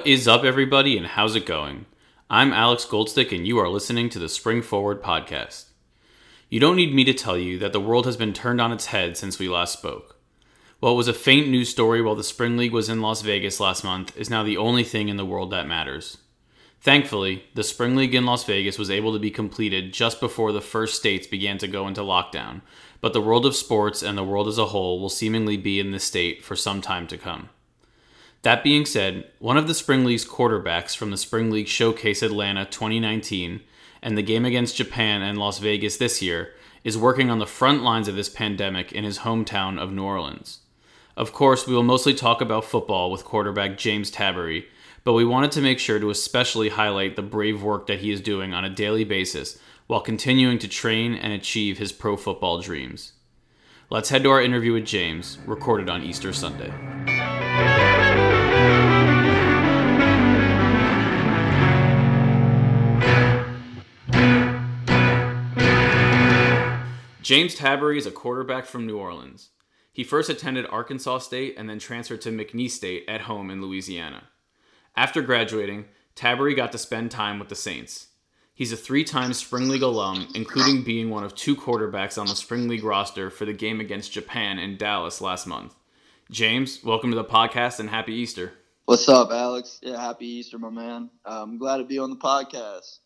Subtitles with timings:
[0.00, 1.84] What is up, everybody, and how's it going?
[2.30, 5.66] I'm Alex Goldstick, and you are listening to the Spring Forward podcast.
[6.48, 8.86] You don't need me to tell you that the world has been turned on its
[8.86, 10.16] head since we last spoke.
[10.78, 13.84] What was a faint news story while the Spring League was in Las Vegas last
[13.84, 16.16] month is now the only thing in the world that matters.
[16.80, 20.62] Thankfully, the Spring League in Las Vegas was able to be completed just before the
[20.62, 22.62] first states began to go into lockdown,
[23.02, 25.90] but the world of sports and the world as a whole will seemingly be in
[25.90, 27.50] this state for some time to come.
[28.42, 32.64] That being said, one of the Spring League's quarterbacks from the Spring League Showcase Atlanta
[32.64, 33.60] 2019
[34.00, 37.82] and the game against Japan and Las Vegas this year is working on the front
[37.82, 40.60] lines of this pandemic in his hometown of New Orleans.
[41.18, 44.64] Of course, we will mostly talk about football with quarterback James Tabary,
[45.04, 48.22] but we wanted to make sure to especially highlight the brave work that he is
[48.22, 53.12] doing on a daily basis while continuing to train and achieve his pro football dreams.
[53.90, 57.89] Let's head to our interview with James, recorded on Easter Sunday.
[67.30, 69.50] James Tabary is a quarterback from New Orleans.
[69.92, 74.24] He first attended Arkansas State and then transferred to McNeese State at home in Louisiana.
[74.96, 75.84] After graduating,
[76.16, 78.08] Tabary got to spend time with the Saints.
[78.52, 82.34] He's a three time Spring League alum, including being one of two quarterbacks on the
[82.34, 85.76] Spring League roster for the game against Japan in Dallas last month.
[86.32, 88.54] James, welcome to the podcast and happy Easter.
[88.86, 89.78] What's up, Alex?
[89.84, 91.10] Yeah, happy Easter, my man.
[91.24, 92.98] I'm glad to be on the podcast.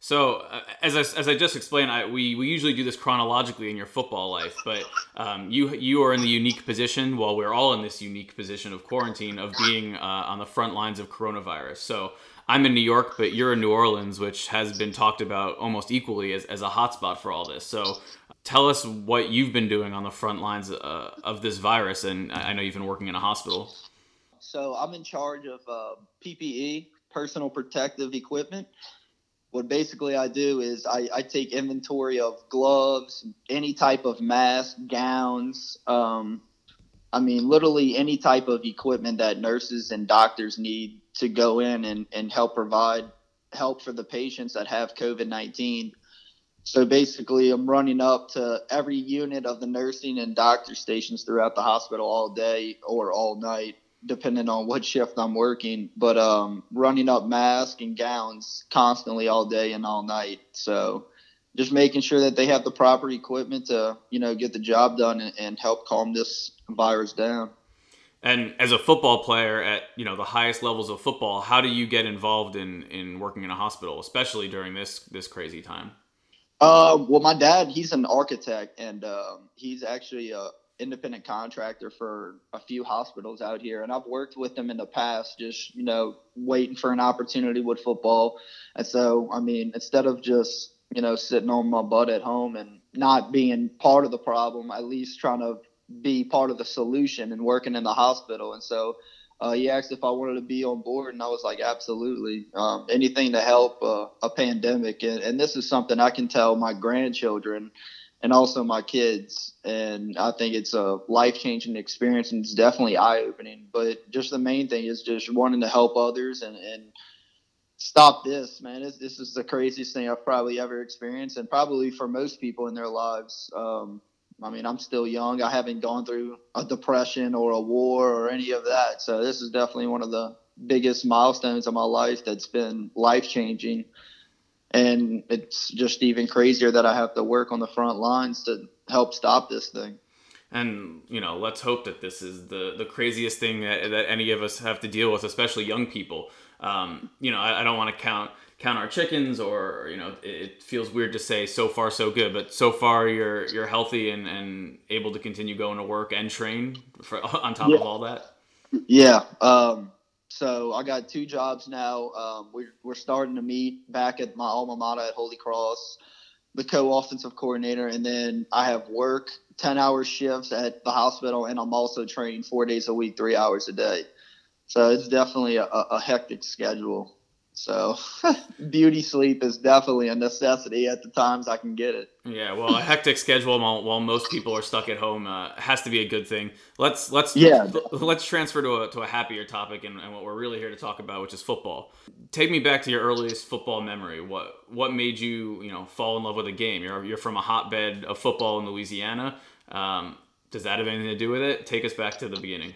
[0.00, 3.68] So, uh, as I, as I just explained, I, we, we usually do this chronologically
[3.68, 4.84] in your football life, but
[5.16, 8.72] um, you you are in the unique position, while we're all in this unique position
[8.72, 11.78] of quarantine, of being uh, on the front lines of coronavirus.
[11.78, 12.12] So,
[12.46, 15.90] I'm in New York, but you're in New Orleans, which has been talked about almost
[15.90, 17.64] equally as, as a hotspot for all this.
[17.66, 17.98] So,
[18.44, 22.32] tell us what you've been doing on the front lines uh, of this virus, and
[22.32, 23.74] I know you've been working in a hospital.
[24.38, 28.68] So, I'm in charge of uh, PPE, personal protective equipment
[29.50, 34.76] what basically I do is I, I, take inventory of gloves, any type of mask,
[34.86, 35.78] gowns.
[35.86, 36.42] Um,
[37.12, 41.84] I mean, literally any type of equipment that nurses and doctors need to go in
[41.86, 43.04] and, and help provide
[43.52, 45.92] help for the patients that have COVID 19.
[46.64, 51.54] So basically, I'm running up to every unit of the nursing and doctor stations throughout
[51.54, 56.62] the hospital all day or all night depending on what shift I'm working, but um,
[56.72, 60.40] running up masks and gowns constantly all day and all night.
[60.52, 61.06] So
[61.56, 64.96] just making sure that they have the proper equipment to, you know, get the job
[64.96, 67.50] done and, and help calm this virus down.
[68.22, 71.68] And as a football player at you know the highest levels of football, how do
[71.68, 75.92] you get involved in in working in a hospital, especially during this this crazy time?
[76.60, 82.36] Uh, well, my dad, he's an architect, and um, he's actually a, independent contractor for
[82.52, 85.82] a few hospitals out here and I've worked with them in the past just you
[85.82, 88.38] know waiting for an opportunity with football.
[88.76, 92.56] And so I mean instead of just you know sitting on my butt at home
[92.56, 95.58] and not being part of the problem at least trying to
[96.02, 98.52] be part of the solution and working in the hospital.
[98.52, 98.96] And so
[99.40, 102.46] uh, he asked if I wanted to be on board, and I was like, absolutely.
[102.54, 106.56] Um, anything to help uh, a pandemic, and, and, this is something I can tell
[106.56, 107.70] my grandchildren
[108.22, 109.54] and also my kids.
[109.64, 113.66] And I think it's a life changing experience and it's definitely eye opening.
[113.72, 116.92] But just the main thing is just wanting to help others and, and
[117.76, 118.82] stop this, man.
[118.82, 122.66] This, this is the craziest thing I've probably ever experienced, and probably for most people
[122.66, 123.50] in their lives.
[123.54, 124.00] Um,
[124.42, 125.42] I mean, I'm still young.
[125.42, 129.00] I haven't gone through a depression or a war or any of that.
[129.02, 130.36] So this is definitely one of the
[130.66, 133.84] biggest milestones of my life that's been life changing
[134.70, 138.68] and it's just even crazier that I have to work on the front lines to
[138.88, 139.98] help stop this thing.
[140.50, 144.30] And you know, let's hope that this is the the craziest thing that, that any
[144.30, 146.30] of us have to deal with, especially young people.
[146.60, 150.14] Um, you know, I, I don't want to count count our chickens, or you know,
[150.22, 154.10] it feels weird to say so far so good, but so far you're you're healthy
[154.10, 157.76] and, and able to continue going to work and train for, on top yeah.
[157.76, 158.34] of all that.
[158.86, 159.24] Yeah.
[159.40, 159.92] Um,
[160.28, 162.10] so I got two jobs now.
[162.10, 165.98] Um, we're, we're starting to meet back at my alma mater at Holy Cross,
[166.54, 169.28] the co-offensive coordinator, and then I have work
[169.58, 173.36] 10 hour shifts at the hospital, and I'm also training four days a week, three
[173.36, 174.04] hours a day.
[174.66, 177.17] So it's definitely a, a hectic schedule.
[177.58, 177.98] So
[178.70, 182.08] beauty sleep is definitely a necessity at the times I can get it.
[182.24, 185.82] Yeah, well, a hectic schedule while, while most people are stuck at home uh, has
[185.82, 186.52] to be a good thing.
[186.78, 187.68] Let's let's yeah.
[187.90, 190.76] let's transfer to a, to a happier topic and, and what we're really here to
[190.76, 191.92] talk about, which is football.
[192.30, 194.20] Take me back to your earliest football memory.
[194.20, 196.84] What what made you you know fall in love with a game?
[196.84, 199.36] You're you're from a hotbed of football in Louisiana.
[199.72, 200.16] Um,
[200.52, 201.66] does that have anything to do with it?
[201.66, 202.74] Take us back to the beginning.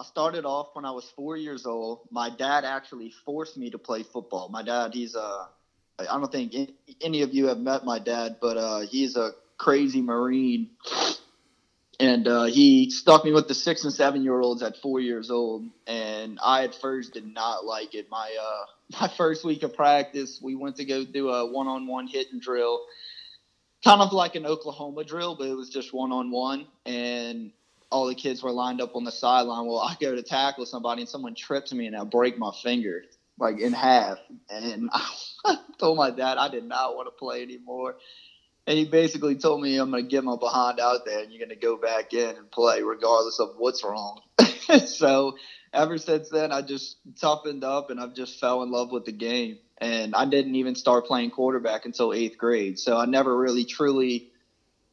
[0.00, 2.08] I started off when I was four years old.
[2.10, 4.48] My dad actually forced me to play football.
[4.48, 5.48] My dad, he's a,
[5.98, 6.54] I don't think
[7.02, 10.70] any of you have met my dad, but uh, he's a crazy Marine.
[11.98, 15.30] And uh, he stuck me with the six and seven year olds at four years
[15.30, 15.68] old.
[15.86, 18.06] And I at first did not like it.
[18.10, 21.86] My, uh, my first week of practice, we went to go do a one on
[21.86, 22.80] one hit and drill
[23.84, 26.66] kind of like an Oklahoma drill, but it was just one on one.
[26.84, 27.52] And
[27.90, 29.66] all the kids were lined up on the sideline.
[29.66, 33.02] Well, I go to tackle somebody and someone trips me and I break my finger
[33.38, 34.18] like in half.
[34.48, 34.90] And
[35.44, 37.96] I told my dad I did not want to play anymore.
[38.66, 41.44] And he basically told me I'm going to get my behind out there and you're
[41.44, 44.20] going to go back in and play regardless of what's wrong.
[44.86, 45.36] so
[45.72, 49.12] ever since then, I just toughened up and I've just fell in love with the
[49.12, 49.58] game.
[49.78, 52.78] And I didn't even start playing quarterback until eighth grade.
[52.78, 54.29] So I never really truly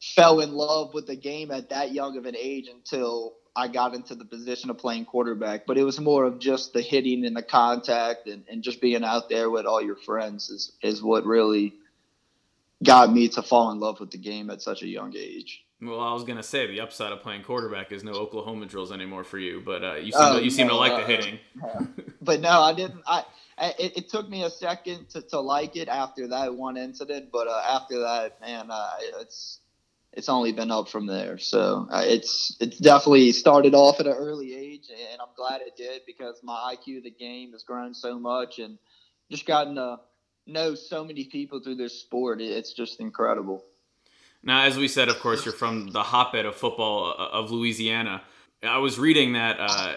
[0.00, 3.94] fell in love with the game at that young of an age until I got
[3.94, 5.66] into the position of playing quarterback.
[5.66, 9.04] But it was more of just the hitting and the contact and, and just being
[9.04, 11.74] out there with all your friends is, is what really
[12.82, 15.64] got me to fall in love with the game at such a young age.
[15.80, 19.22] Well, I was gonna say the upside of playing quarterback is no Oklahoma drills anymore
[19.22, 21.38] for you, but uh, you seem to, you seem no, to like uh, the hitting.
[22.20, 23.00] but no, I didn't.
[23.06, 23.24] I
[23.78, 27.46] it, it, took me a second to, to like it after that one incident, but
[27.46, 28.90] uh, after that, man, uh,
[29.20, 29.60] it's
[30.18, 31.38] it's only been up from there.
[31.38, 35.76] So uh, it's it's definitely started off at an early age, and I'm glad it
[35.76, 38.78] did because my IQ of the game has grown so much, and
[39.30, 40.00] just gotten to
[40.44, 42.40] know so many people through this sport.
[42.40, 43.64] It's just incredible.
[44.42, 48.22] Now, as we said, of course, you're from the hotbed of football uh, of Louisiana.
[48.60, 49.96] I was reading that uh,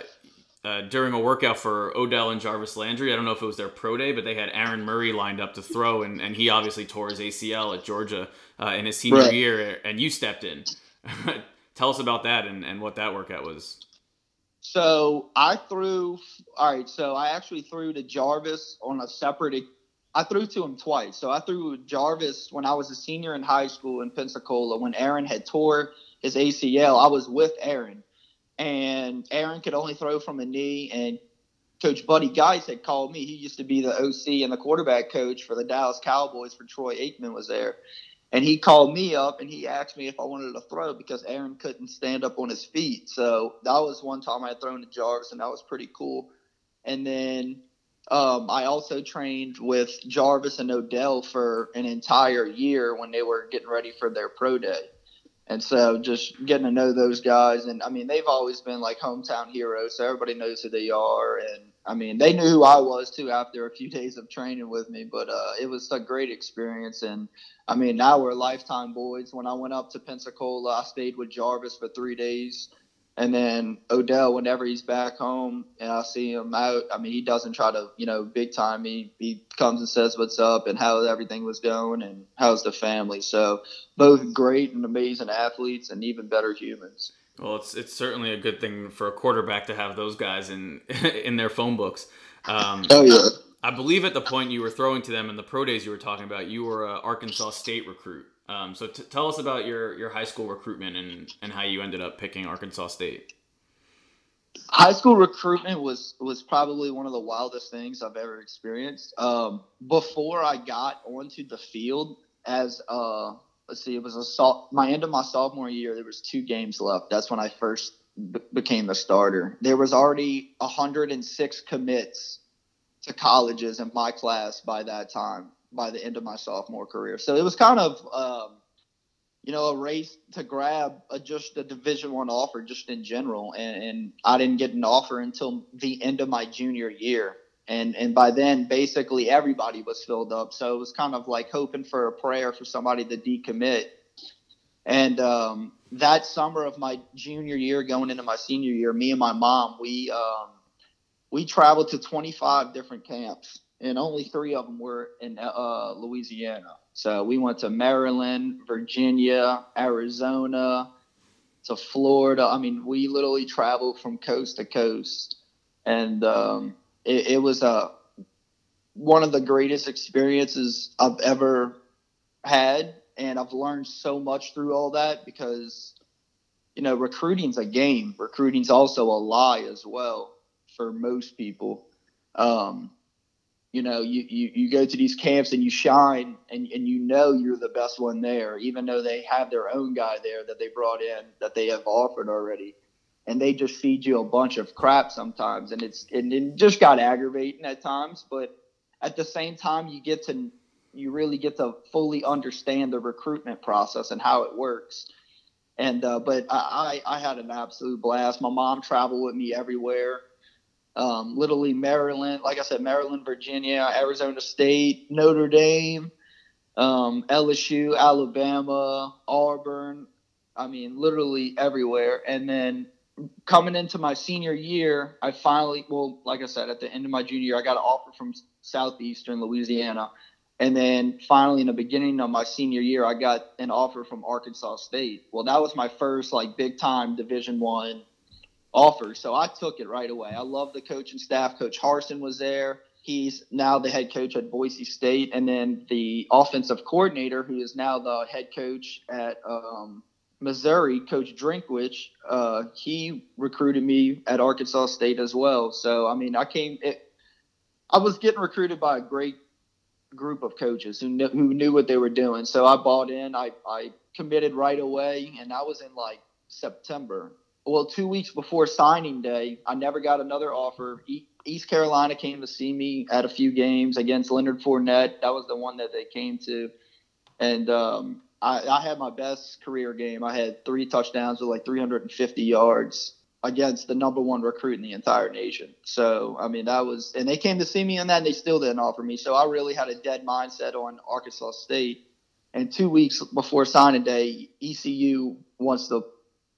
[0.63, 3.11] uh, during a workout for Odell and Jarvis Landry.
[3.11, 5.41] I don't know if it was their pro day, but they had Aaron Murray lined
[5.41, 8.27] up to throw, and, and he obviously tore his ACL at Georgia
[8.59, 9.33] uh, in his senior right.
[9.33, 10.63] year, and you stepped in.
[11.75, 13.77] Tell us about that and, and what that workout was.
[14.59, 16.19] So I threw.
[16.55, 16.87] All right.
[16.87, 19.63] So I actually threw to Jarvis on a separate.
[20.13, 21.17] I threw to him twice.
[21.17, 24.93] So I threw Jarvis when I was a senior in high school in Pensacola when
[24.93, 27.03] Aaron had tore his ACL.
[27.03, 28.03] I was with Aaron
[28.61, 30.91] and Aaron could only throw from a knee.
[30.93, 31.19] And
[31.81, 33.25] Coach Buddy Geis had called me.
[33.25, 36.65] He used to be the OC and the quarterback coach for the Dallas Cowboys for
[36.65, 37.77] Troy Aikman was there.
[38.31, 41.23] And he called me up and he asked me if I wanted to throw because
[41.23, 43.09] Aaron couldn't stand up on his feet.
[43.09, 46.29] So that was one time I had thrown to Jarvis, and that was pretty cool.
[46.85, 47.63] And then
[48.11, 53.47] um, I also trained with Jarvis and Odell for an entire year when they were
[53.51, 54.81] getting ready for their pro day.
[55.51, 57.65] And so just getting to know those guys.
[57.65, 59.97] And I mean, they've always been like hometown heroes.
[59.97, 61.39] So everybody knows who they are.
[61.39, 64.69] And I mean, they knew who I was too after a few days of training
[64.69, 65.03] with me.
[65.03, 67.01] But uh, it was a great experience.
[67.01, 67.27] And
[67.67, 69.33] I mean, now we're lifetime boys.
[69.33, 72.69] When I went up to Pensacola, I stayed with Jarvis for three days.
[73.17, 77.21] And then Odell, whenever he's back home and I see him out, I mean, he
[77.21, 79.13] doesn't try to, you know, big time me.
[79.19, 83.21] He comes and says what's up and how everything was going and how's the family.
[83.21, 83.63] So
[83.97, 87.11] both great and amazing athletes and even better humans.
[87.37, 90.81] Well, it's it's certainly a good thing for a quarterback to have those guys in
[91.23, 92.07] in their phone books.
[92.45, 93.29] Um, oh yeah.
[93.63, 95.91] I believe at the point you were throwing to them in the pro days you
[95.91, 98.25] were talking about, you were an Arkansas State recruit.
[98.51, 101.81] Um, so t- tell us about your, your high school recruitment and, and how you
[101.81, 103.33] ended up picking Arkansas State.
[104.69, 109.13] High school recruitment was was probably one of the wildest things I've ever experienced.
[109.17, 113.33] Um, before I got onto the field as uh,
[113.69, 115.95] let's see, it was a my end of my sophomore year.
[115.95, 117.09] There was two games left.
[117.09, 119.57] That's when I first b- became a starter.
[119.61, 122.39] There was already 106 commits
[123.03, 127.17] to colleges in my class by that time by the end of my sophomore career.
[127.17, 128.57] So it was kind of, um,
[129.43, 133.53] you know, a race to grab a, just a Division One offer, just in general.
[133.53, 137.35] And, and, I didn't get an offer until the end of my junior year.
[137.67, 140.51] And and by then, basically everybody was filled up.
[140.53, 143.85] So it was kind of like hoping for a prayer for somebody to decommit.
[144.85, 149.19] And um, that summer of my junior year, going into my senior year, me and
[149.19, 150.49] my mom, we um,
[151.31, 156.77] we traveled to 25 different camps and only three of them were in uh, Louisiana.
[156.93, 160.91] So we went to Maryland, Virginia, Arizona,
[161.65, 162.45] to Florida.
[162.45, 165.37] I mean, we literally traveled from coast to coast,
[165.85, 167.91] and um, it, it, was a uh,
[168.93, 171.77] one of the greatest experiences I've ever
[172.43, 175.93] had, and I've learned so much through all that because
[176.75, 178.15] you know recruiting's a game.
[178.17, 180.33] Recruiting's also a lie as well
[180.75, 181.87] for most people.
[182.35, 182.91] Um,
[183.73, 186.99] you know, you, you, you go to these camps and you shine and, and you
[186.99, 190.59] know you're the best one there, even though they have their own guy there that
[190.59, 192.75] they brought in that they have offered already.
[193.27, 196.79] and they just feed you a bunch of crap sometimes, and it's and it just
[196.79, 198.25] got aggravating at times.
[198.29, 198.49] But
[199.01, 200.51] at the same time, you get to
[200.93, 205.05] you really get to fully understand the recruitment process and how it works.
[205.77, 208.41] And uh, but I, I had an absolute blast.
[208.41, 210.21] My mom traveled with me everywhere.
[210.95, 216.11] Um, literally Maryland, like I said, Maryland, Virginia, Arizona State, Notre Dame,
[216.75, 220.07] um, LSU, Alabama, Auburn.
[220.55, 222.21] I mean, literally everywhere.
[222.27, 222.87] And then
[223.45, 227.11] coming into my senior year, I finally, well, like I said, at the end of
[227.11, 230.11] my junior year, I got an offer from Southeastern Louisiana.
[230.59, 234.23] And then finally, in the beginning of my senior year, I got an offer from
[234.25, 235.23] Arkansas State.
[235.31, 238.03] Well, that was my first like big time Division One
[238.73, 240.31] offer, so I took it right away.
[240.31, 241.59] I love the coaching staff.
[241.59, 242.79] Coach Harsin was there.
[243.03, 247.75] He's now the head coach at Boise State, and then the offensive coordinator, who is
[247.75, 250.03] now the head coach at um,
[250.39, 251.97] Missouri, Coach Drinkwitz,
[252.29, 255.71] uh, he recruited me at Arkansas State as well.
[255.71, 256.77] So I mean, I came.
[256.81, 257.01] It,
[257.89, 259.35] I was getting recruited by a great
[260.15, 262.45] group of coaches who knew, who knew what they were doing.
[262.45, 263.35] So I bought in.
[263.35, 267.31] I I committed right away, and that was in like September.
[267.65, 271.03] Well, two weeks before signing day, I never got another offer.
[271.45, 275.21] East Carolina came to see me at a few games against Leonard Fournette.
[275.21, 276.69] That was the one that they came to,
[277.39, 280.23] and um, I, I had my best career game.
[280.23, 284.93] I had three touchdowns with like 350 yards against the number one recruit in the
[284.93, 285.73] entire nation.
[285.83, 288.33] So, I mean, that was, and they came to see me on that and they
[288.33, 289.17] still didn't offer me.
[289.17, 292.07] So I really had a dead mindset on Arkansas State.
[292.53, 296.03] And two weeks before signing day, ECU wants to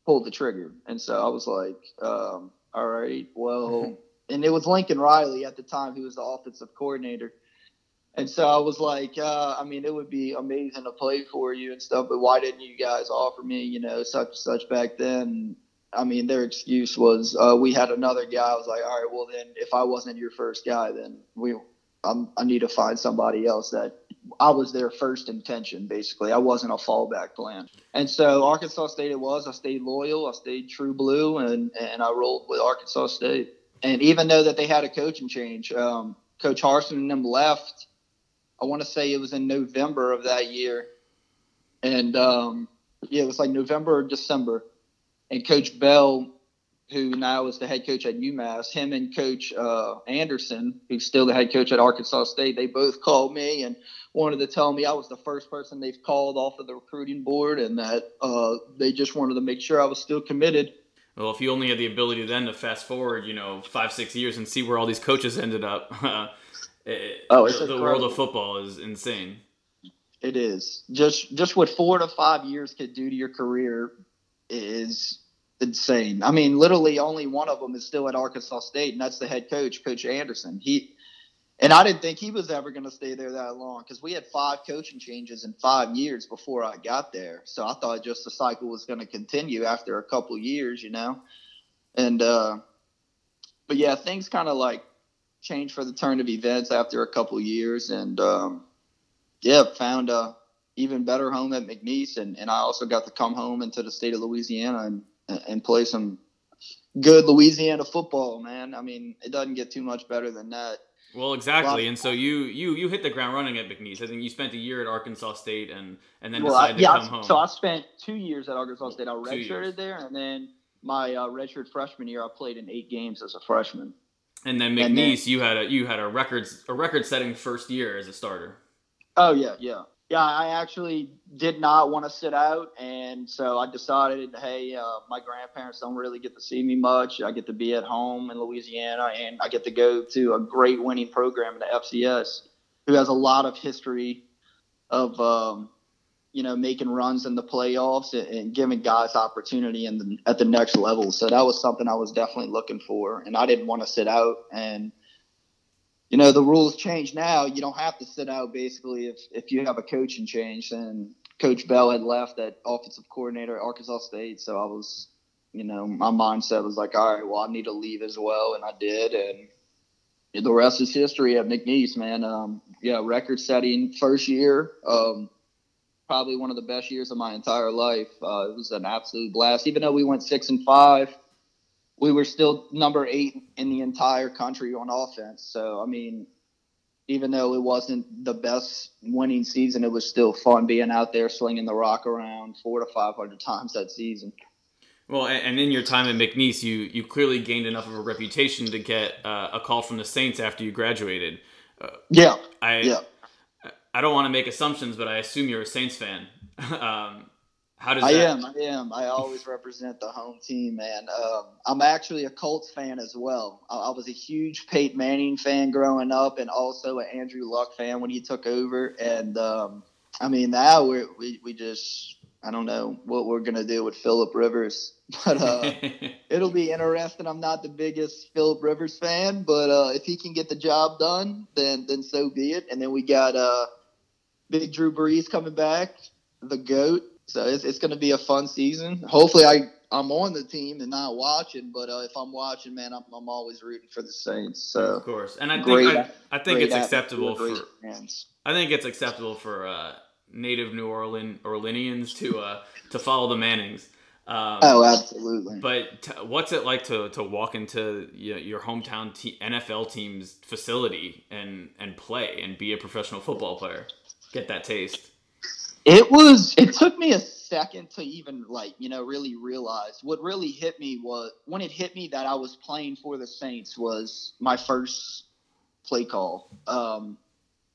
[0.06, 0.72] pull the trigger.
[0.86, 3.98] And so I was like, um, all right, well,
[4.30, 7.34] and it was Lincoln Riley at the time, who was the offensive coordinator.
[8.16, 11.54] And so I was like, uh, I mean, it would be amazing to play for
[11.54, 14.70] you and stuff, but why didn't you guys offer me, you know, such and such
[14.70, 15.56] back then?
[15.92, 18.52] I mean, their excuse was uh, we had another guy.
[18.52, 21.56] I was like, all right, well then, if I wasn't your first guy, then we,
[22.04, 23.96] I'm, I need to find somebody else that
[24.40, 25.88] I was their first intention.
[25.88, 27.68] Basically, I wasn't a fallback plan.
[27.94, 29.48] And so Arkansas State it was.
[29.48, 30.28] I stayed loyal.
[30.28, 33.54] I stayed true blue, and and I rolled with Arkansas State.
[33.82, 37.88] And even though that they had a coaching change, um, Coach Harsin and them left.
[38.62, 40.88] I want to say it was in November of that year,
[41.82, 42.70] and um,
[43.10, 44.64] yeah, it was like November or December
[45.30, 46.33] and Coach Bell,
[46.94, 51.26] who now is the head coach at UMass, him and Coach uh, Anderson, who's still
[51.26, 53.76] the head coach at Arkansas State, they both called me and
[54.14, 57.24] wanted to tell me I was the first person they've called off of the recruiting
[57.24, 60.74] board, and that uh, they just wanted to make sure I was still committed.
[61.18, 64.16] Well, if you only had the ability then to fast forward, you know, five, six
[64.16, 65.92] years and see where all these coaches ended up,
[66.86, 69.38] it, oh, the, the world of football is insane.
[70.22, 73.92] It is just just what four to five years could do to your career
[74.50, 75.20] is
[75.64, 76.22] insane.
[76.22, 79.28] I mean, literally only one of them is still at Arkansas State, and that's the
[79.28, 80.60] head coach, Coach Anderson.
[80.62, 80.94] He
[81.60, 84.14] and I didn't think he was ever going to stay there that long because we
[84.14, 87.42] had five coaching changes in five years before I got there.
[87.46, 90.90] So I thought just the cycle was going to continue after a couple years, you
[90.90, 91.22] know.
[91.96, 92.58] And uh,
[93.68, 94.84] but yeah, things kind of like
[95.42, 98.64] changed for the turn of events after a couple years, and um,
[99.42, 100.36] yeah, found a
[100.76, 103.92] even better home at McNeese, and, and I also got to come home into the
[103.92, 106.18] state of Louisiana and and play some
[107.00, 108.74] good Louisiana football, man.
[108.74, 110.80] I mean, it doesn't get too much better than that.
[111.16, 114.02] Well, exactly, and so you you you hit the ground running at McNeese.
[114.02, 116.80] I think you spent a year at Arkansas State and and then well, decided I,
[116.80, 117.24] yeah, to come home.
[117.24, 119.08] So I spent two years at Arkansas State.
[119.08, 120.50] I redshirted there, and then
[120.82, 123.94] my uh, redshirt freshman year, I played in eight games as a freshman.
[124.44, 127.36] And then McNeese, and then, you had a you had a records a record setting
[127.36, 128.58] first year as a starter.
[129.16, 133.72] Oh yeah, yeah yeah, I actually did not want to sit out, and so I
[133.72, 137.20] decided, hey, uh, my grandparents don't really get to see me much.
[137.20, 140.40] I get to be at home in Louisiana, and I get to go to a
[140.40, 142.42] great winning program in the FCS,
[142.86, 144.26] who has a lot of history
[144.92, 145.70] of, um,
[146.32, 150.38] you know, making runs in the playoffs and, and giving guys opportunity in the, at
[150.38, 151.12] the next level.
[151.12, 154.08] So that was something I was definitely looking for, and I didn't want to sit
[154.08, 154.92] out and
[156.14, 157.46] you know the rules change now.
[157.48, 160.72] You don't have to sit out basically if if you have a coaching change.
[160.72, 165.08] And Coach Bell had left at offensive coordinator at Arkansas State, so I was,
[165.54, 168.54] you know, my mindset was like, all right, well, I need to leave as well,
[168.54, 172.24] and I did, and the rest is history at McNeese, man.
[172.24, 174.70] Um, yeah, record-setting first year.
[174.86, 175.32] Um,
[176.06, 178.10] probably one of the best years of my entire life.
[178.22, 179.66] Uh, it was an absolute blast.
[179.66, 181.10] Even though we went six and five,
[182.00, 185.44] we were still number eight in the entire country on offense.
[185.44, 186.28] So, I mean,
[187.08, 191.30] even though it wasn't the best winning season, it was still fun being out there
[191.30, 194.32] slinging the rock around four to 500 times that season.
[195.10, 198.68] Well, and in your time at McNeese, you you clearly gained enough of a reputation
[198.68, 201.40] to get uh, a call from the Saints after you graduated.
[201.80, 202.38] Uh, yeah.
[202.62, 203.00] I yeah.
[203.94, 206.28] I don't want to make assumptions, but I assume you're a Saints fan.
[206.80, 207.30] um,
[207.84, 208.30] how does I that...
[208.30, 208.46] am.
[208.46, 208.94] I am.
[208.94, 211.08] I always represent the home team, man.
[211.10, 213.60] Um, I'm actually a Colts fan as well.
[213.70, 217.76] I, I, was a huge Peyton Manning fan growing up, and also an Andrew Luck
[217.76, 218.96] fan when he took over.
[218.98, 219.84] And um,
[220.22, 223.98] I mean, now we we we just I don't know what we're gonna do with
[223.98, 224.94] Philip Rivers,
[225.26, 225.74] but uh,
[226.30, 227.28] it'll be interesting.
[227.28, 231.00] I'm not the biggest Philip Rivers fan, but uh, if he can get the job
[231.00, 232.68] done, then then so be it.
[232.72, 233.66] And then we got uh,
[234.50, 235.96] big Drew Brees coming back,
[236.42, 237.02] the goat.
[237.28, 239.04] So it's, it's going to be a fun season.
[239.08, 242.94] Hopefully, I I'm on the team and not watching, but uh, if I'm watching, man,
[242.94, 244.62] I'm, I'm always rooting for the Saints.
[244.62, 248.26] So of course, and I think I, I, think it's acceptable for fans.
[248.46, 249.94] I think it's acceptable for uh,
[250.32, 253.88] native New Orleans Orleanians to uh, to follow the Mannings.
[254.26, 255.60] Um, oh, absolutely.
[255.60, 259.12] But t- what's it like to, to walk into you know, your hometown
[259.42, 263.86] NFL team's facility and and play and be a professional football player?
[264.32, 265.12] Get that taste.
[265.86, 266.56] It was.
[266.58, 270.00] It took me a second to even like you know really realize.
[270.04, 273.28] What really hit me was when it hit me that I was playing for the
[273.28, 275.26] Saints was my first
[275.86, 276.50] play call.
[276.68, 277.18] Um,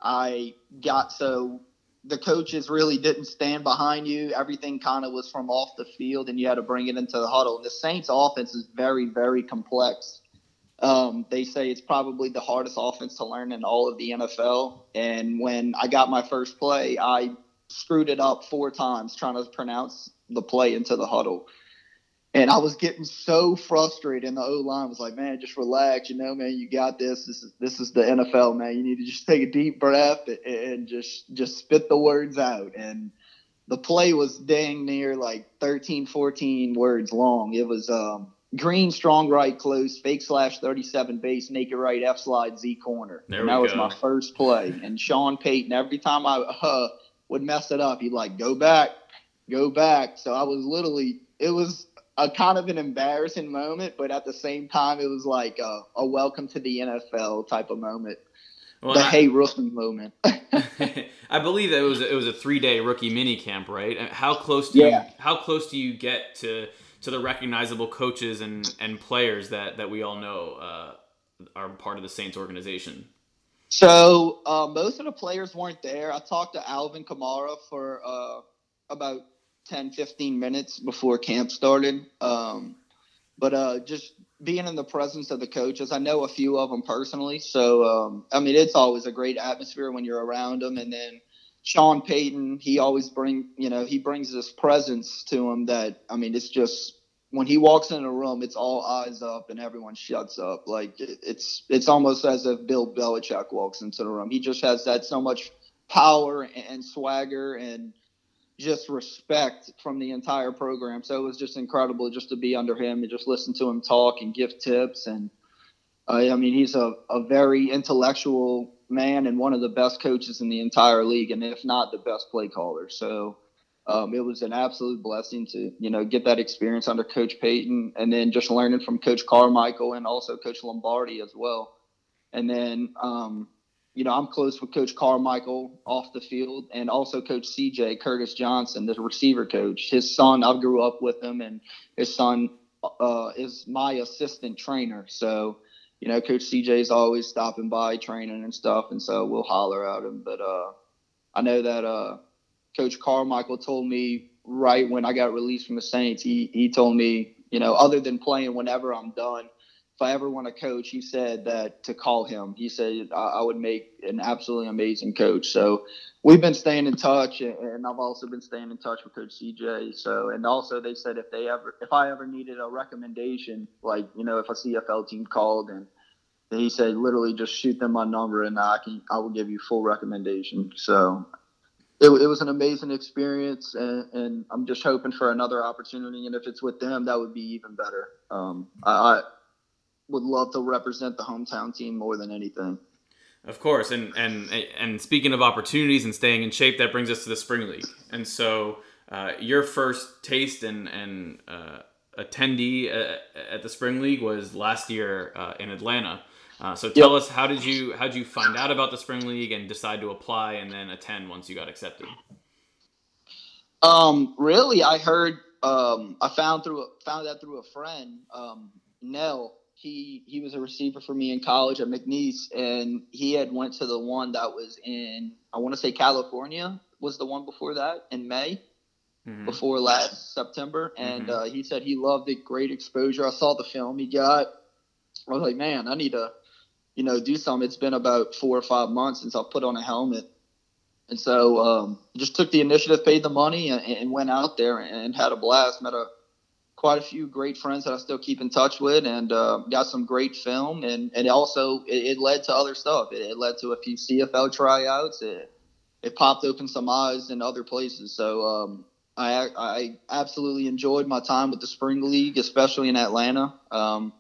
[0.01, 1.61] I got so
[2.05, 4.33] the coaches really didn't stand behind you.
[4.33, 7.19] Everything kind of was from off the field, and you had to bring it into
[7.19, 7.61] the huddle.
[7.63, 10.23] The Saints' offense is very, very complex.
[10.81, 14.85] Um, they say it's probably the hardest offense to learn in all of the NFL.
[14.95, 17.33] And when I got my first play, I
[17.69, 21.47] screwed it up four times trying to pronounce the play into the huddle.
[22.35, 26.11] And I was getting so frustrated, and the O line was like, "Man, just relax,
[26.11, 27.25] you know, man, you got this.
[27.25, 28.77] This is this is the NFL, man.
[28.77, 32.37] You need to just take a deep breath and, and just just spit the words
[32.37, 33.13] out." And
[33.67, 37.55] the play was dang near like 13, 14 words long.
[37.55, 42.59] It was um, green, strong right, close, fake slash 37 base, naked right, F slide,
[42.59, 43.25] Z corner.
[43.29, 43.63] There and that go.
[43.63, 44.79] was my first play.
[44.83, 46.89] And Sean Payton, every time I uh,
[47.29, 48.01] would mess it up.
[48.01, 48.91] He'd like go back,
[49.51, 50.19] go back.
[50.19, 51.87] So I was literally it was
[52.17, 55.83] a kind of an embarrassing moment, but at the same time, it was like a,
[55.97, 58.19] a welcome to the NFL type of moment.
[58.83, 60.15] Well, the I, hey rookie moment.
[60.25, 63.99] I believe that it was it was a three day rookie mini camp, right?
[64.11, 65.05] How close do yeah.
[65.05, 66.69] you how close do you get to
[67.03, 70.93] to the recognizable coaches and and players that that we all know uh,
[71.57, 73.09] are part of the Saints organization?
[73.71, 76.13] So uh, most of the players weren't there.
[76.13, 78.41] I talked to Alvin Kamara for uh,
[78.91, 79.21] about
[79.67, 82.07] 10, 15 minutes before camp started.
[82.21, 82.77] Um,
[83.37, 86.71] but uh, just being in the presence of the coaches, I know a few of
[86.71, 87.39] them personally.
[87.41, 90.79] So, um, I mean, it's always a great atmosphere when you're around them.
[90.79, 91.21] And then
[91.63, 96.17] Sean Payton, he always bring, you know, he brings this presence to him that, I
[96.17, 96.95] mean, it's just
[97.31, 100.65] when he walks in a room, it's all eyes up and everyone shuts up.
[100.67, 104.31] Like it's it's almost as if Bill Belichick walks into the room.
[104.31, 105.51] He just has that so much
[105.89, 107.93] power and swagger and
[108.59, 111.03] just respect from the entire program.
[111.03, 113.81] So it was just incredible just to be under him and just listen to him
[113.83, 115.07] talk and give tips.
[115.07, 115.31] And
[116.09, 120.41] uh, I mean, he's a, a very intellectual man and one of the best coaches
[120.41, 122.89] in the entire league, and if not the best play caller.
[122.89, 123.37] So
[123.89, 127.95] um, it was an absolute blessing to you know get that experience under Coach Payton,
[127.97, 131.75] and then just learning from Coach Carmichael and also Coach Lombardi as well.
[132.33, 133.49] And then um,
[133.95, 138.35] you know I'm close with Coach Carmichael off the field, and also Coach CJ Curtis
[138.35, 139.89] Johnson, the receiver coach.
[139.91, 141.63] His son, I grew up with him, and
[141.97, 142.51] his son
[143.01, 145.07] uh, is my assistant trainer.
[145.09, 145.59] So
[146.01, 149.89] you know, Coach CJ is always stopping by training and stuff, and so we'll holler
[149.89, 150.23] at him.
[150.23, 150.73] But uh,
[151.35, 152.19] I know that uh,
[152.77, 156.97] Coach Carmichael told me right when I got released from the Saints, he he told
[156.97, 160.91] me, you know, other than playing whenever I'm done, if I ever want to coach,
[160.91, 162.55] he said that to call him.
[162.57, 165.49] He said I, I would make an absolutely amazing coach.
[165.49, 165.87] So
[166.23, 169.97] we've been staying in touch, and I've also been staying in touch with Coach CJ.
[169.97, 174.07] So and also they said if they ever if I ever needed a recommendation, like
[174.15, 175.87] you know if a CFL team called and
[176.51, 179.59] he said literally just shoot them my number and I can I will give you
[179.59, 180.71] full recommendation.
[180.77, 181.27] So
[182.01, 186.27] it, it was an amazing experience, and, and, I'm just hoping for another opportunity.
[186.27, 188.09] And if it's with them, that would be even better.
[188.31, 189.23] Um, I, I,
[190.11, 192.79] would love to represent the hometown team more than anything.
[193.45, 197.25] Of course, and and and speaking of opportunities and staying in shape, that brings us
[197.25, 197.87] to the spring league.
[198.11, 198.79] And so,
[199.11, 201.81] uh, your first taste and and uh,
[202.19, 203.17] attendee uh,
[203.51, 206.23] at the spring league was last year uh, in Atlanta.
[206.61, 207.23] Uh, so tell yep.
[207.23, 210.01] us how did you how did you find out about the spring league and decide
[210.01, 212.09] to apply and then attend once you got accepted?
[213.81, 219.55] Um, really, I heard um, I found through found that through a friend, um, Nell.
[219.75, 223.75] He he was a receiver for me in college at McNeese, and he had went
[223.75, 227.75] to the one that was in I want to say California was the one before
[227.75, 228.61] that in May,
[229.27, 229.45] mm-hmm.
[229.45, 231.31] before last September, and mm-hmm.
[231.31, 232.45] uh, he said he loved it.
[232.45, 233.27] Great exposure.
[233.27, 234.49] I saw the film he got.
[235.29, 236.31] I was like, man, I need to,
[236.99, 237.65] you know, do something.
[237.67, 240.25] It's been about four or five months since I put on a helmet
[241.09, 244.79] and so um, just took the initiative, paid the money, and, and, went out there
[244.79, 245.81] and had a blast.
[245.81, 246.07] Met a
[246.77, 249.87] quite a few great friends that I still keep in touch with, and uh, got
[249.87, 250.85] some great film.
[250.85, 253.09] And and also it, it led to other stuff.
[253.13, 255.23] It, it, led to a few CFL tryouts.
[255.23, 255.51] It
[256.03, 258.15] it popped open some eyes in other places.
[258.15, 258.85] So um,
[259.17, 263.55] I I absolutely enjoyed my time with the spring league, especially in Atlanta.
[263.71, 264.13] Um,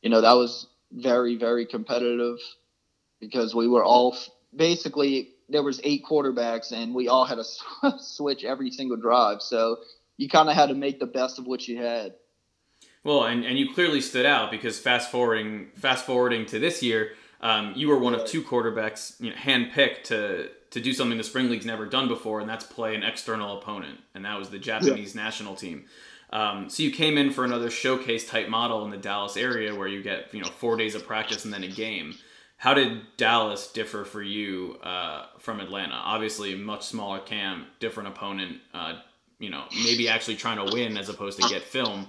[0.00, 2.38] you know that was very very competitive
[3.20, 4.16] because we were all
[4.54, 9.40] basically there was eight quarterbacks and we all had to switch every single drive.
[9.40, 9.78] So
[10.16, 12.14] you kind of had to make the best of what you had.
[13.04, 17.12] Well, and, and you clearly stood out because fast forwarding fast forwarding to this year,
[17.40, 21.24] um, you were one of two quarterbacks you know, handpicked to to do something the
[21.24, 24.58] spring league's never done before, and that's play an external opponent, and that was the
[24.58, 25.22] Japanese yeah.
[25.22, 25.86] national team.
[26.30, 29.88] Um, so you came in for another showcase type model in the Dallas area where
[29.88, 32.14] you get you know four days of practice and then a game.
[32.58, 35.94] How did Dallas differ for you uh, from Atlanta?
[35.94, 38.58] Obviously, much smaller camp, different opponent.
[38.74, 38.98] Uh,
[39.38, 42.08] you know, maybe actually trying to win as opposed to get film.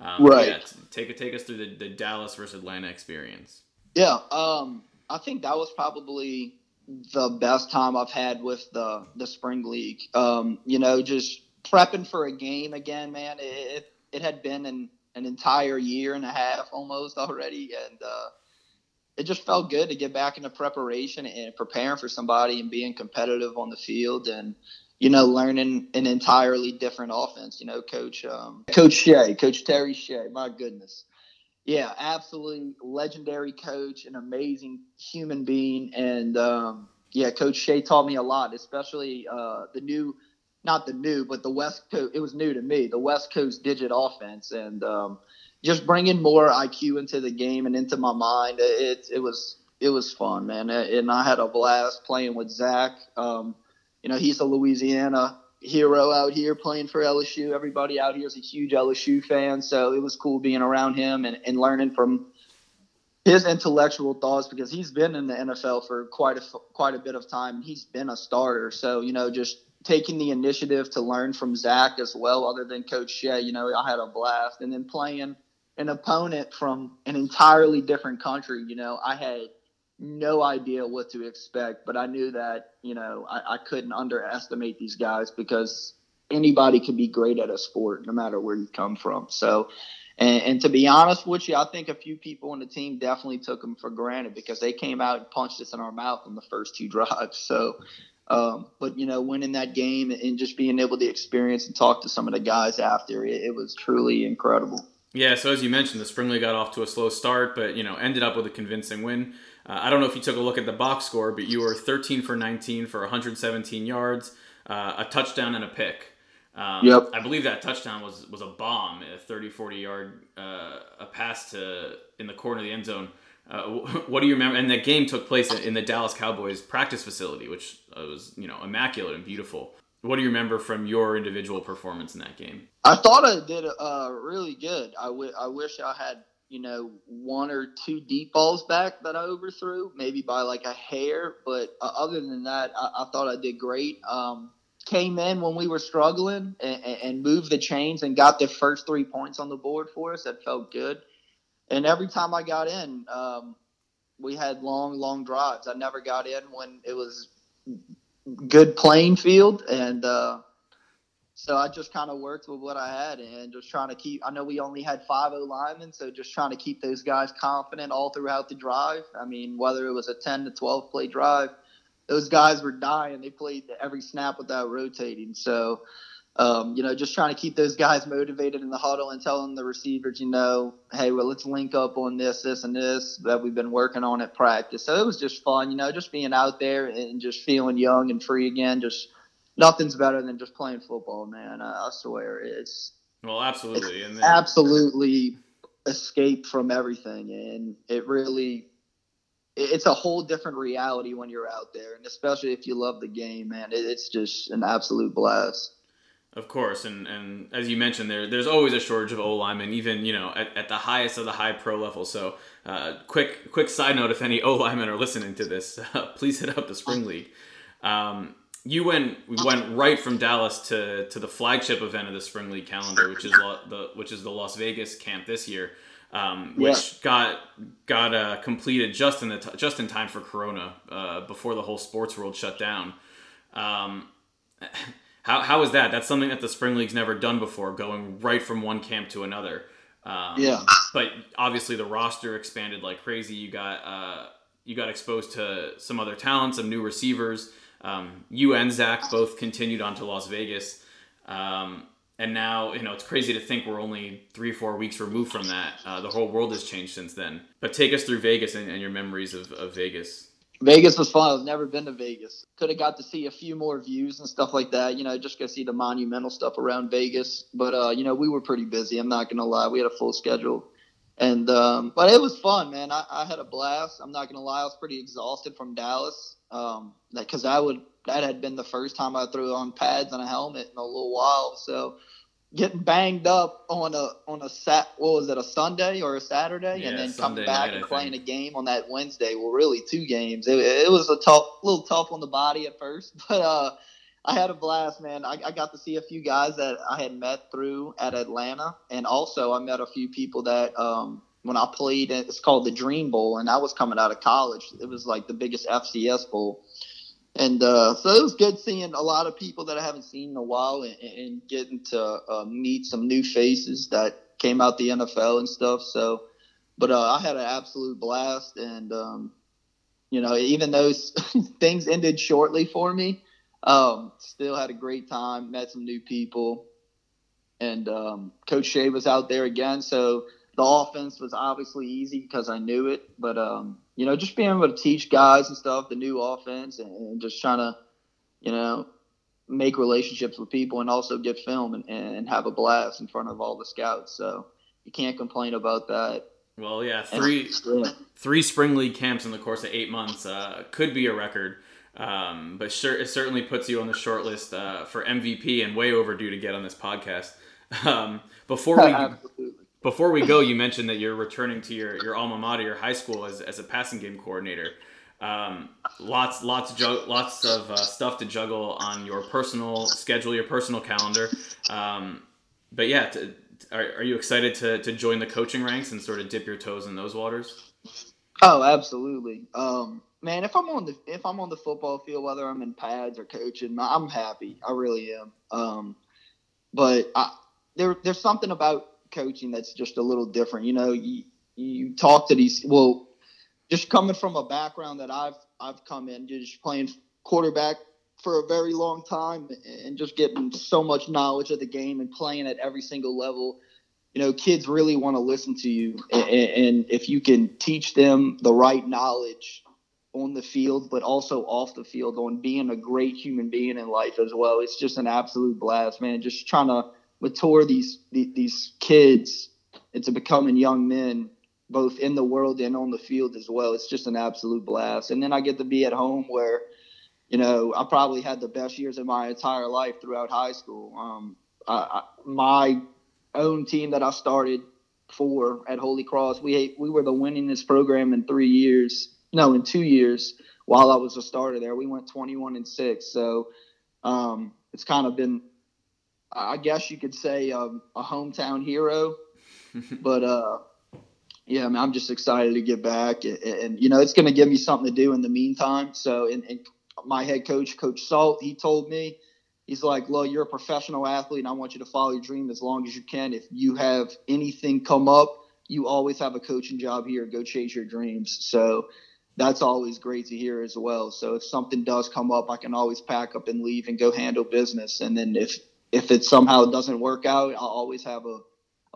[0.00, 0.48] Um, right.
[0.48, 0.58] Yeah,
[0.90, 3.62] take take us through the, the Dallas versus Atlanta experience.
[3.94, 6.56] Yeah, um, I think that was probably
[7.12, 10.00] the best time I've had with the the spring league.
[10.12, 13.36] Um, you know, just prepping for a game again, man.
[13.40, 18.28] It it had been an an entire year and a half almost already, and uh,
[19.16, 22.94] it just felt good to get back into preparation and preparing for somebody and being
[22.94, 24.54] competitive on the field and
[24.98, 29.94] you know learning an entirely different offense you know coach um, coach Shea coach Terry
[29.94, 31.04] Shea my goodness
[31.64, 38.16] yeah absolutely legendary coach an amazing human being and um, yeah coach Shea taught me
[38.16, 40.16] a lot especially uh, the new
[40.64, 43.62] not the new but the west coast it was new to me the west coast
[43.62, 45.18] digit offense and um,
[45.64, 48.58] just bringing more IQ into the game and into my mind.
[48.60, 52.92] It it was it was fun, man, and I had a blast playing with Zach.
[53.16, 53.56] Um,
[54.02, 57.52] you know, he's a Louisiana hero out here playing for LSU.
[57.54, 61.24] Everybody out here is a huge LSU fan, so it was cool being around him
[61.24, 62.26] and, and learning from
[63.24, 66.42] his intellectual thoughts because he's been in the NFL for quite a
[66.74, 67.62] quite a bit of time.
[67.62, 71.98] He's been a starter, so you know, just taking the initiative to learn from Zach
[71.98, 73.40] as well, other than Coach Shea.
[73.40, 75.36] You know, I had a blast, and then playing
[75.76, 79.48] an opponent from an entirely different country, you know, I had
[79.98, 84.78] no idea what to expect, but I knew that, you know, I, I couldn't underestimate
[84.78, 85.94] these guys because
[86.30, 89.26] anybody could be great at a sport no matter where you come from.
[89.30, 89.68] So,
[90.16, 92.98] and, and, to be honest with you, I think a few people on the team
[92.98, 96.22] definitely took them for granted because they came out and punched us in our mouth
[96.24, 97.36] on the first two drives.
[97.36, 97.78] So,
[98.28, 102.02] um, but you know, winning that game and just being able to experience and talk
[102.02, 104.86] to some of the guys after it, it was truly incredible.
[105.12, 107.76] Yeah, so as you mentioned, the Spring League got off to a slow start, but
[107.76, 109.34] you know ended up with a convincing win.
[109.66, 111.60] Uh, I don't know if you took a look at the box score, but you
[111.60, 114.32] were 13 for 19 for 117 yards,
[114.66, 116.08] uh, a touchdown and a pick.
[116.54, 117.08] Um, yep.
[117.12, 121.50] I believe that touchdown was was a bomb, a 30, 40 yard uh, a pass
[121.50, 123.08] to in the corner of the end zone.
[123.48, 123.62] Uh,
[124.06, 124.58] what do you remember?
[124.58, 128.62] And that game took place in the Dallas Cowboys practice facility, which was you know
[128.62, 129.74] immaculate and beautiful.
[130.04, 132.68] What do you remember from your individual performance in that game?
[132.84, 134.92] I thought I did uh, really good.
[135.00, 139.16] I, w- I wish I had, you know, one or two deep balls back that
[139.16, 141.36] I overthrew, maybe by like a hair.
[141.46, 144.00] But uh, other than that, I, I, thought I did great.
[144.06, 144.50] Um,
[144.84, 148.86] came in when we were struggling and, and, moved the chains and got the first
[148.86, 150.24] three points on the board for us.
[150.24, 151.00] That felt good.
[151.70, 153.56] And every time I got in, um,
[154.18, 155.66] we had long, long drives.
[155.66, 157.28] I never got in when it was
[158.46, 160.38] good playing field, and uh,
[161.34, 164.22] so I just kind of worked with what I had and just trying to keep.
[164.24, 167.32] I know we only had five O linemen, so just trying to keep those guys
[167.38, 169.02] confident all throughout the drive.
[169.18, 171.50] I mean, whether it was a ten to twelve play drive,
[172.06, 173.20] those guys were dying.
[173.20, 175.82] They played every snap without rotating, so
[176.36, 179.54] um, you know, just trying to keep those guys motivated in the huddle and telling
[179.54, 183.40] the receivers, you know, hey, well, let's link up on this, this, and this that
[183.40, 184.84] we've been working on at practice.
[184.84, 188.10] So it was just fun, you know, just being out there and just feeling young
[188.10, 188.80] and free again.
[188.80, 189.08] Just
[189.56, 191.62] nothing's better than just playing football, man.
[191.62, 192.92] I, I swear it's
[193.22, 194.24] well, absolutely, it's and then...
[194.24, 195.38] absolutely
[195.86, 198.66] escape from everything, and it really
[199.56, 203.06] it's a whole different reality when you're out there, and especially if you love the
[203.06, 203.68] game, man.
[203.70, 205.73] It's just an absolute blast.
[206.36, 209.72] Of course, and, and as you mentioned, there there's always a shortage of O linemen,
[209.72, 212.04] even you know at, at the highest of the high pro level.
[212.04, 212.34] So,
[212.66, 216.40] uh, quick quick side note: if any O linemen are listening to this, uh, please
[216.40, 217.28] hit up the spring league.
[217.84, 222.50] Um, you went went right from Dallas to, to the flagship event of the spring
[222.50, 225.72] league calendar, which is the which is the Las Vegas camp this year,
[226.12, 226.98] um, which yeah.
[227.02, 227.38] got
[227.86, 231.62] got uh, completed just in the t- just in time for Corona uh, before the
[231.62, 232.94] whole sports world shut down.
[233.52, 234.08] Um,
[235.24, 235.90] how, how is that?
[235.90, 239.24] That's something that the spring league's never done before, going right from one camp to
[239.24, 239.62] another.
[240.04, 240.60] Um, yeah.
[240.92, 243.34] But obviously the roster expanded like crazy.
[243.34, 244.26] You got uh,
[244.64, 247.50] you got exposed to some other talent, some new receivers.
[247.80, 250.84] Um, you and Zach both continued on to Las Vegas.
[251.26, 251.84] Um,
[252.18, 255.48] and now, you know, it's crazy to think we're only three, four weeks removed from
[255.48, 255.80] that.
[255.86, 257.40] Uh, the whole world has changed since then.
[257.60, 260.28] But take us through Vegas and, and your memories of, of Vegas.
[260.64, 261.38] Vegas was fun.
[261.40, 262.46] I've never been to Vegas.
[262.56, 264.96] Could have got to see a few more views and stuff like that.
[264.96, 267.44] You know, just go see the monumental stuff around Vegas.
[267.52, 268.98] But uh, you know, we were pretty busy.
[268.98, 269.68] I'm not gonna lie.
[269.68, 270.66] We had a full schedule,
[271.18, 272.90] and um, but it was fun, man.
[272.90, 274.00] I, I had a blast.
[274.02, 274.62] I'm not gonna lie.
[274.62, 276.36] I was pretty exhausted from Dallas.
[276.50, 280.22] Um, because I would that had been the first time I threw on pads and
[280.22, 281.56] a helmet in a little while.
[281.56, 281.96] So
[282.54, 286.20] getting banged up on a on a sat what was it a Sunday or a
[286.20, 286.80] Saturday?
[286.80, 289.34] Yeah, and then Sunday coming back night, and playing a game on that Wednesday.
[289.34, 290.46] Well really two games.
[290.46, 293.70] It, it was a tough little tough on the body at first but uh
[294.26, 295.26] I had a blast man.
[295.26, 298.76] I, I got to see a few guys that I had met through at Atlanta
[298.90, 302.70] and also I met a few people that um when I played it's called the
[302.70, 304.66] Dream Bowl and I was coming out of college.
[304.80, 306.63] It was like the biggest FCS bowl
[307.36, 310.30] and uh, so it was good seeing a lot of people that I haven't seen
[310.30, 314.78] in a while and, and getting to uh, meet some new faces that came out
[314.78, 315.82] the NFL and stuff.
[315.82, 316.22] So,
[316.78, 319.32] but uh, I had an absolute blast, and um,
[320.10, 320.92] you know, even though
[321.60, 323.24] things ended shortly for me,
[323.64, 325.50] um, still had a great time.
[325.50, 326.66] Met some new people,
[327.58, 330.24] and um, Coach Shea was out there again, so
[330.56, 334.50] the offense was obviously easy because I knew it, but um, you know, just being
[334.50, 337.76] able to teach guys and stuff the new offense and, and just trying to,
[338.40, 338.86] you know,
[339.48, 343.28] make relationships with people and also get film and, and have a blast in front
[343.28, 344.12] of all the scouts.
[344.12, 344.46] So
[344.84, 346.24] you can't complain about that.
[346.56, 347.50] Well, yeah, three
[348.14, 351.56] three spring league camps in the course of eight months uh, could be a record,
[351.96, 355.74] um, but sure, it certainly puts you on the short list uh, for MVP and
[355.74, 357.32] way overdue to get on this podcast.
[357.84, 358.92] Um, before we
[359.84, 362.94] before we go, you mentioned that you're returning to your, your alma mater, your high
[362.94, 364.70] school, as, as a passing game coordinator.
[365.20, 365.68] Um,
[366.00, 370.80] lots lots ju- lots of uh, stuff to juggle on your personal schedule, your personal
[370.80, 371.30] calendar.
[371.70, 372.22] Um,
[372.72, 373.12] but yeah,
[373.70, 376.56] are, are you excited to, to join the coaching ranks and sort of dip your
[376.56, 377.72] toes in those waters?
[378.42, 379.42] Oh, absolutely.
[379.54, 382.72] Um, man, if I'm on the if I'm on the football field, whether I'm in
[382.72, 384.58] pads or coaching, I'm happy.
[384.66, 385.32] I really am.
[385.50, 385.96] Um,
[386.72, 387.32] but I,
[387.76, 390.66] there there's something about coaching that's just a little different.
[390.66, 391.24] You know, you
[391.56, 393.08] you talk to these well,
[393.70, 396.90] just coming from a background that I've I've come in, just playing
[397.22, 397.76] quarterback
[398.22, 399.48] for a very long time
[399.84, 403.60] and just getting so much knowledge of the game and playing at every single level.
[404.14, 407.94] You know, kids really want to listen to you, and, and if you can teach
[407.94, 409.64] them the right knowledge
[410.12, 413.88] on the field, but also off the field on being a great human being in
[413.88, 414.60] life as well.
[414.60, 416.22] It's just an absolute blast, man.
[416.22, 416.84] Just trying to
[417.24, 419.48] mature these these kids
[419.94, 421.30] into becoming young men
[421.70, 423.72] both in the world and on the field as well.
[423.72, 425.10] It's just an absolute blast.
[425.10, 426.60] And then i get to be at home where
[427.28, 430.94] you know i probably had the best years of my entire life throughout high school.
[430.98, 432.80] Um, I, I, my
[433.34, 434.60] own team that i started
[435.10, 439.62] for at holy cross we we were the winningest program in three years no in
[439.62, 440.34] two years
[440.66, 441.74] while i was a starter there.
[441.74, 443.48] We went 21 and 6 so
[444.04, 445.40] um, it's kind of been
[446.34, 449.16] I guess you could say um, a hometown hero.
[450.02, 450.58] but uh,
[451.46, 454.26] yeah, I mean, I'm just excited to get back, and, and you know, it's going
[454.26, 455.94] to give me something to do in the meantime.
[455.94, 456.60] So, and, and,
[457.06, 459.18] my head coach, Coach Salt, he told me,
[459.66, 462.50] he's like, "Look, you're a professional athlete, and I want you to follow your dream
[462.50, 463.34] as long as you can.
[463.34, 465.34] If you have anything come up,
[465.68, 467.26] you always have a coaching job here.
[467.26, 468.86] Go chase your dreams." So.
[469.36, 471.10] That's always great to hear as well.
[471.10, 474.12] So if something does come up, I can always pack up and leave and go
[474.12, 475.00] handle business.
[475.00, 475.58] And then if
[475.94, 478.38] if it somehow doesn't work out, I'll always have a,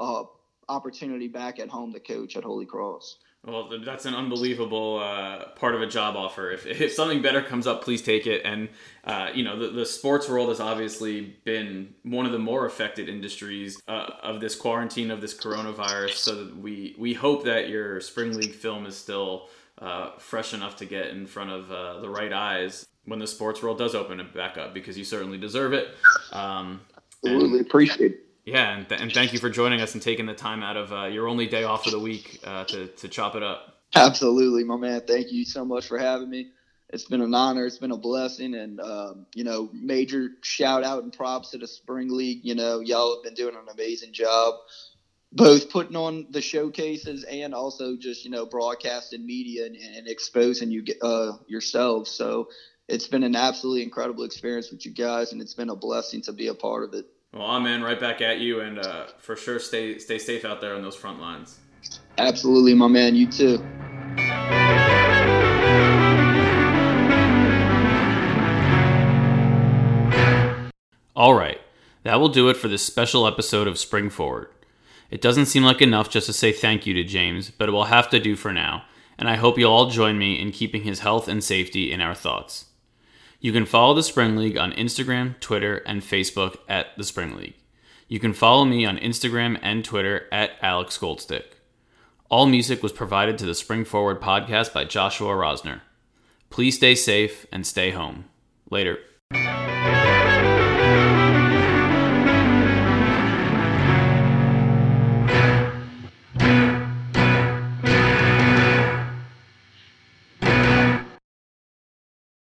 [0.02, 0.24] a
[0.68, 3.18] opportunity back at home to coach at Holy Cross.
[3.46, 6.50] Well, that's an unbelievable uh, part of a job offer.
[6.50, 8.42] If, if something better comes up, please take it.
[8.44, 8.68] And,
[9.04, 13.08] uh, you know, the, the sports world has obviously been one of the more affected
[13.08, 16.14] industries uh, of this quarantine, of this coronavirus.
[16.14, 19.48] So we, we hope that your spring league film is still
[19.80, 23.62] uh, fresh enough to get in front of uh, the right eyes when the sports
[23.62, 25.88] world does open it back up because you certainly deserve it.
[26.32, 26.80] Um,
[27.24, 28.24] Absolutely appreciate it.
[28.44, 30.92] Yeah, and, th- and thank you for joining us and taking the time out of
[30.92, 33.78] uh, your only day off of the week uh, to, to chop it up.
[33.94, 35.02] Absolutely, my man.
[35.06, 36.50] Thank you so much for having me.
[36.90, 37.66] It's been an honor.
[37.66, 41.66] It's been a blessing, and um, you know, major shout out and props to the
[41.66, 42.40] Spring League.
[42.42, 44.54] You know, y'all have been doing an amazing job,
[45.30, 50.70] both putting on the showcases and also just you know broadcasting media and, and exposing
[50.70, 52.10] you uh, yourselves.
[52.10, 52.48] So
[52.88, 56.32] it's been an absolutely incredible experience with you guys, and it's been a blessing to
[56.32, 57.06] be a part of it.
[57.34, 60.62] Well, I'm in right back at you, and uh, for sure, stay stay safe out
[60.62, 61.58] there on those front lines.
[62.16, 63.14] Absolutely, my man.
[63.14, 63.58] You too.
[71.14, 71.60] All right,
[72.04, 74.48] that will do it for this special episode of Spring Forward.
[75.10, 77.84] It doesn't seem like enough just to say thank you to James, but it will
[77.84, 78.84] have to do for now,
[79.18, 82.14] and I hope you'll all join me in keeping his health and safety in our
[82.14, 82.67] thoughts.
[83.40, 87.54] You can follow the Spring League on Instagram, Twitter, and Facebook at the Spring League.
[88.08, 91.44] You can follow me on Instagram and Twitter at Alex Goldstick.
[92.28, 95.82] All music was provided to the Spring Forward podcast by Joshua Rosner.
[96.50, 98.24] Please stay safe and stay home.
[98.70, 98.98] Later.